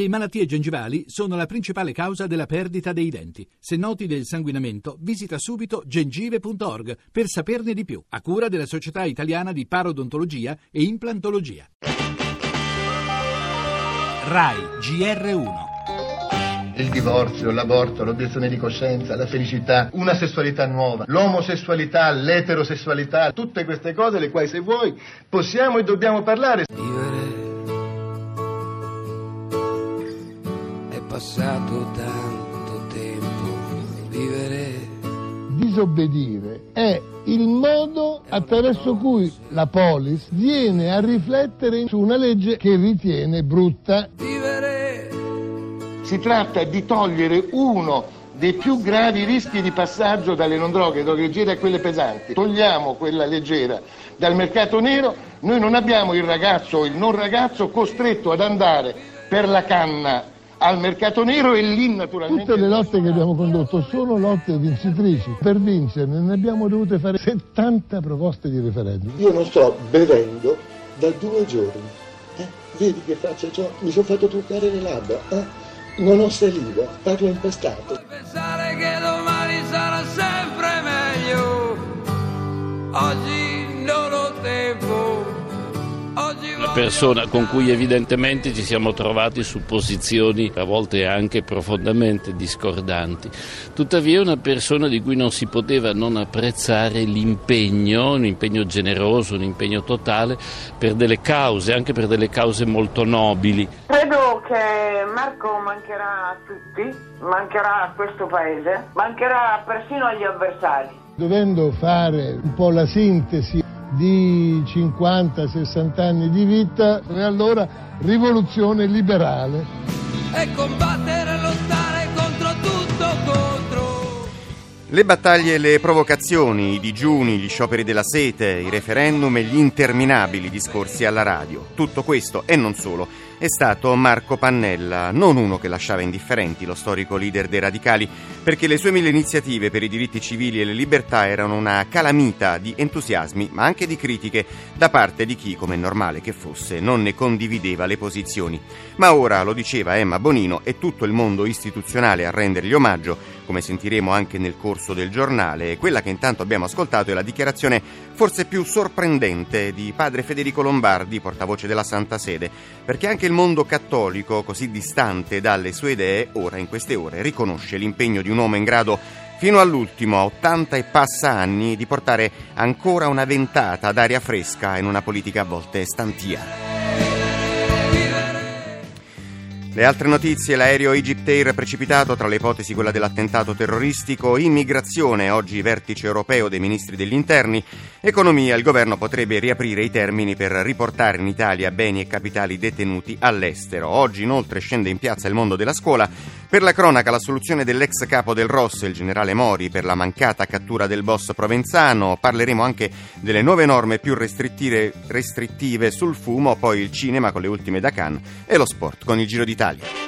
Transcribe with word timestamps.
Le 0.00 0.08
malattie 0.08 0.46
gengivali 0.46 1.04
sono 1.08 1.36
la 1.36 1.44
principale 1.44 1.92
causa 1.92 2.26
della 2.26 2.46
perdita 2.46 2.94
dei 2.94 3.10
denti. 3.10 3.46
Se 3.58 3.76
noti 3.76 4.06
del 4.06 4.24
sanguinamento, 4.24 4.96
visita 4.98 5.36
subito 5.36 5.82
gengive.org 5.84 6.96
per 7.12 7.26
saperne 7.26 7.74
di 7.74 7.84
più, 7.84 8.02
a 8.08 8.22
cura 8.22 8.48
della 8.48 8.64
Società 8.64 9.04
Italiana 9.04 9.52
di 9.52 9.66
Parodontologia 9.66 10.56
e 10.70 10.84
Implantologia. 10.84 11.68
RAI 14.24 14.56
GR1 14.80 15.68
il 16.76 16.88
divorzio, 16.88 17.50
l'aborto, 17.50 18.04
l'obiezione 18.04 18.48
di 18.48 18.56
coscienza, 18.56 19.14
la 19.14 19.26
felicità, 19.26 19.90
una 19.92 20.14
sessualità 20.14 20.66
nuova, 20.66 21.04
l'omosessualità, 21.08 22.10
l'eterosessualità, 22.10 23.32
tutte 23.32 23.66
queste 23.66 23.92
cose 23.92 24.18
le 24.18 24.30
quali 24.30 24.48
se 24.48 24.60
vuoi 24.60 24.98
possiamo 25.28 25.76
e 25.76 25.82
dobbiamo 25.82 26.22
parlare. 26.22 26.64
Passato 31.20 31.86
tanto 31.94 32.86
tempo 32.94 34.08
vivere. 34.08 34.88
Disobbedire 35.50 36.60
è 36.72 36.98
il 37.24 37.46
modo 37.46 38.22
attraverso 38.26 38.94
cui 38.94 39.30
la 39.48 39.66
polis 39.66 40.28
viene 40.30 40.90
a 40.90 40.98
riflettere 41.00 41.86
su 41.88 41.98
una 41.98 42.16
legge 42.16 42.56
che 42.56 42.74
ritiene 42.74 43.42
brutta. 43.42 44.08
Vivere. 44.16 45.10
Si 46.04 46.18
tratta 46.20 46.64
di 46.64 46.86
togliere 46.86 47.48
uno 47.50 48.02
dei 48.32 48.54
più 48.54 48.80
gravi 48.80 49.24
rischi 49.24 49.60
di 49.60 49.72
passaggio 49.72 50.34
dalle 50.34 50.56
non 50.56 50.72
droghe, 50.72 51.04
droghe 51.04 51.24
leggere 51.24 51.50
a 51.50 51.58
quelle 51.58 51.80
pesanti. 51.80 52.32
Togliamo 52.32 52.94
quella 52.94 53.26
leggera 53.26 53.78
dal 54.16 54.34
mercato 54.34 54.80
nero, 54.80 55.14
noi 55.40 55.60
non 55.60 55.74
abbiamo 55.74 56.14
il 56.14 56.22
ragazzo 56.22 56.78
o 56.78 56.86
il 56.86 56.96
non 56.96 57.12
ragazzo 57.12 57.68
costretto 57.68 58.32
ad 58.32 58.40
andare 58.40 58.94
per 59.28 59.46
la 59.46 59.64
canna 59.64 60.38
al 60.62 60.78
mercato 60.78 61.24
nero 61.24 61.54
e 61.54 61.62
lì 61.62 61.94
naturalmente... 61.94 62.44
Tutte 62.44 62.60
le 62.60 62.68
lotte 62.68 63.00
che 63.00 63.08
abbiamo 63.08 63.34
condotto 63.34 63.82
sono 63.82 64.18
lotte 64.18 64.56
vincitrici. 64.58 65.36
Per 65.40 65.58
vincerne 65.58 66.20
ne 66.20 66.32
abbiamo 66.32 66.68
dovute 66.68 66.98
fare 66.98 67.18
70 67.18 68.00
proposte 68.00 68.50
di 68.50 68.60
referendum. 68.60 69.12
Io 69.16 69.32
non 69.32 69.44
sto 69.46 69.76
bevendo 69.90 70.56
da 70.98 71.10
due 71.18 71.46
giorni. 71.46 71.88
Eh? 72.36 72.46
Vedi 72.76 73.00
che 73.04 73.14
faccia 73.14 73.50
ciò? 73.50 73.70
Mi 73.80 73.90
sono 73.90 74.04
fatto 74.04 74.28
truccare 74.28 74.70
le 74.70 74.80
labbra. 74.80 75.18
Eh? 75.30 75.44
Non 75.98 76.20
ho 76.20 76.28
saliva, 76.28 76.86
parlo 77.02 77.28
impastato. 77.28 78.09
Una 86.60 86.72
persona 86.72 87.26
con 87.26 87.48
cui 87.48 87.70
evidentemente 87.70 88.52
ci 88.52 88.60
siamo 88.60 88.92
trovati 88.92 89.42
su 89.42 89.64
posizioni 89.64 90.52
a 90.56 90.64
volte 90.64 91.06
anche 91.06 91.42
profondamente 91.42 92.36
discordanti. 92.36 93.30
Tuttavia 93.74 94.20
una 94.20 94.36
persona 94.36 94.86
di 94.86 95.00
cui 95.00 95.16
non 95.16 95.30
si 95.30 95.46
poteva 95.46 95.92
non 95.94 96.18
apprezzare 96.18 97.04
l'impegno, 97.04 98.12
un 98.12 98.26
impegno 98.26 98.66
generoso, 98.66 99.36
un 99.36 99.42
impegno 99.42 99.82
totale 99.82 100.36
per 100.76 100.92
delle 100.92 101.22
cause, 101.22 101.72
anche 101.72 101.94
per 101.94 102.06
delle 102.06 102.28
cause 102.28 102.66
molto 102.66 103.04
nobili. 103.04 103.66
Credo 103.86 104.42
che 104.46 105.04
Marco 105.14 105.60
mancherà 105.64 106.28
a 106.28 106.36
tutti, 106.46 106.94
mancherà 107.20 107.84
a 107.84 107.92
questo 107.96 108.26
paese, 108.26 108.88
mancherà 108.92 109.62
persino 109.64 110.04
agli 110.04 110.24
avversari. 110.24 110.88
Dovendo 111.14 111.72
fare 111.72 112.38
un 112.42 112.52
po' 112.52 112.70
la 112.70 112.84
sintesi 112.84 113.69
di 114.00 114.62
50-60 114.64 116.00
anni 116.00 116.30
di 116.30 116.44
vita 116.46 117.02
e 117.06 117.20
allora 117.20 117.68
rivoluzione 117.98 118.86
liberale. 118.86 119.66
E 120.32 120.48
combattere 120.54 121.34
e 121.34 121.40
lottare 121.42 122.08
contro 122.14 122.50
tutto, 122.62 123.06
contro... 123.26 123.49
Le 124.92 125.04
battaglie 125.04 125.54
e 125.54 125.58
le 125.58 125.78
provocazioni, 125.78 126.74
i 126.74 126.80
digiuni, 126.80 127.38
gli 127.38 127.48
scioperi 127.48 127.84
della 127.84 128.02
sete, 128.02 128.46
i 128.46 128.70
referendum 128.70 129.36
e 129.36 129.44
gli 129.44 129.56
interminabili 129.56 130.50
discorsi 130.50 131.04
alla 131.04 131.22
radio. 131.22 131.68
Tutto 131.76 132.02
questo 132.02 132.42
e 132.44 132.56
non 132.56 132.74
solo 132.74 133.06
è 133.38 133.46
stato 133.48 133.94
Marco 133.94 134.36
Pannella, 134.36 135.12
non 135.12 135.36
uno 135.36 135.58
che 135.58 135.68
lasciava 135.68 136.02
indifferenti 136.02 136.66
lo 136.66 136.74
storico 136.74 137.16
leader 137.16 137.48
dei 137.48 137.60
radicali, 137.60 138.06
perché 138.42 138.66
le 138.66 138.76
sue 138.76 138.90
mille 138.90 139.08
iniziative 139.08 139.70
per 139.70 139.82
i 139.82 139.88
diritti 139.88 140.20
civili 140.20 140.60
e 140.60 140.64
le 140.64 140.74
libertà 140.74 141.26
erano 141.26 141.54
una 141.54 141.86
calamita 141.88 142.58
di 142.58 142.74
entusiasmi, 142.76 143.48
ma 143.52 143.64
anche 143.64 143.86
di 143.86 143.96
critiche 143.96 144.44
da 144.74 144.90
parte 144.90 145.24
di 145.24 145.36
chi, 145.36 145.54
come 145.54 145.76
è 145.76 145.78
normale 145.78 146.20
che 146.20 146.32
fosse, 146.32 146.80
non 146.80 147.00
ne 147.00 147.14
condivideva 147.14 147.86
le 147.86 147.96
posizioni. 147.96 148.60
Ma 148.96 149.14
ora, 149.14 149.42
lo 149.42 149.54
diceva 149.54 149.96
Emma 149.96 150.18
Bonino, 150.18 150.60
è 150.62 150.76
tutto 150.76 151.06
il 151.06 151.12
mondo 151.12 151.46
istituzionale 151.46 152.26
a 152.26 152.30
rendergli 152.30 152.74
omaggio, 152.74 153.38
come 153.50 153.62
sentiremo 153.62 154.12
anche 154.12 154.38
nel 154.38 154.56
corso 154.56 154.94
del 154.94 155.10
giornale, 155.10 155.76
quella 155.76 156.02
che 156.02 156.08
intanto 156.08 156.40
abbiamo 156.40 156.66
ascoltato 156.66 157.10
è 157.10 157.14
la 157.14 157.22
dichiarazione 157.22 157.82
forse 158.12 158.44
più 158.44 158.62
sorprendente 158.62 159.72
di 159.72 159.92
padre 159.96 160.22
Federico 160.22 160.62
Lombardi, 160.62 161.18
portavoce 161.18 161.66
della 161.66 161.82
Santa 161.82 162.16
Sede, 162.16 162.48
perché 162.84 163.08
anche 163.08 163.26
il 163.26 163.32
mondo 163.32 163.64
cattolico, 163.64 164.44
così 164.44 164.70
distante 164.70 165.40
dalle 165.40 165.72
sue 165.72 165.92
idee, 165.92 166.28
ora 166.34 166.58
in 166.58 166.68
queste 166.68 166.94
ore 166.94 167.22
riconosce 167.22 167.76
l'impegno 167.76 168.22
di 168.22 168.30
un 168.30 168.38
uomo 168.38 168.54
in 168.54 168.62
grado 168.62 168.96
fino 169.38 169.58
all'ultimo, 169.58 170.18
a 170.18 170.26
80 170.26 170.76
e 170.76 170.84
passa 170.84 171.30
anni, 171.30 171.74
di 171.74 171.86
portare 171.86 172.30
ancora 172.54 173.08
una 173.08 173.24
ventata 173.24 173.90
d'aria 173.90 174.20
fresca 174.20 174.78
in 174.78 174.86
una 174.86 175.02
politica 175.02 175.40
a 175.40 175.44
volte 175.44 175.84
stantia. 175.86 176.69
Le 179.72 179.84
altre 179.84 180.08
notizie, 180.08 180.56
l'aereo 180.56 180.90
Egyptair 180.90 181.54
precipitato, 181.54 182.16
tra 182.16 182.26
le 182.26 182.34
ipotesi 182.34 182.74
quella 182.74 182.90
dell'attentato 182.90 183.54
terroristico, 183.54 184.36
immigrazione, 184.36 185.30
oggi 185.30 185.62
vertice 185.62 186.08
europeo 186.08 186.48
dei 186.48 186.58
ministri 186.58 186.96
degli 186.96 187.12
interni, 187.12 187.62
economia, 188.00 188.56
il 188.56 188.64
governo 188.64 188.96
potrebbe 188.96 189.38
riaprire 189.38 189.84
i 189.84 189.90
termini 189.90 190.34
per 190.34 190.50
riportare 190.50 191.18
in 191.18 191.28
Italia 191.28 191.70
beni 191.70 192.00
e 192.00 192.08
capitali 192.08 192.58
detenuti 192.58 193.16
all'estero. 193.20 193.88
Oggi 193.88 194.24
inoltre 194.24 194.58
scende 194.58 194.88
in 194.88 194.98
piazza 194.98 195.28
il 195.28 195.34
mondo 195.34 195.54
della 195.54 195.72
scuola, 195.72 196.10
per 196.50 196.62
la 196.62 196.72
cronaca 196.72 197.12
la 197.12 197.20
soluzione 197.20 197.62
dell'ex 197.62 198.06
capo 198.08 198.34
del 198.34 198.48
Ross, 198.48 198.82
il 198.82 198.92
generale 198.92 199.34
Mori, 199.34 199.70
per 199.70 199.84
la 199.84 199.94
mancata 199.94 200.46
cattura 200.46 200.88
del 200.88 201.04
boss 201.04 201.32
provenzano, 201.32 202.18
parleremo 202.20 202.60
anche 202.60 202.90
delle 203.20 203.40
nuove 203.40 203.66
norme 203.66 204.00
più 204.00 204.14
restrittive, 204.14 204.92
restrittive 205.06 205.92
sul 205.92 206.16
fumo, 206.16 206.56
poi 206.56 206.80
il 206.80 206.90
cinema 206.90 207.30
con 207.30 207.42
le 207.42 207.48
ultime 207.48 207.78
da 207.78 207.90
Cannes 207.90 208.22
e 208.46 208.56
lo 208.56 208.66
sport 208.66 209.04
con 209.04 209.20
il 209.20 209.28
Giro 209.28 209.44
d'Italia. 209.44 209.99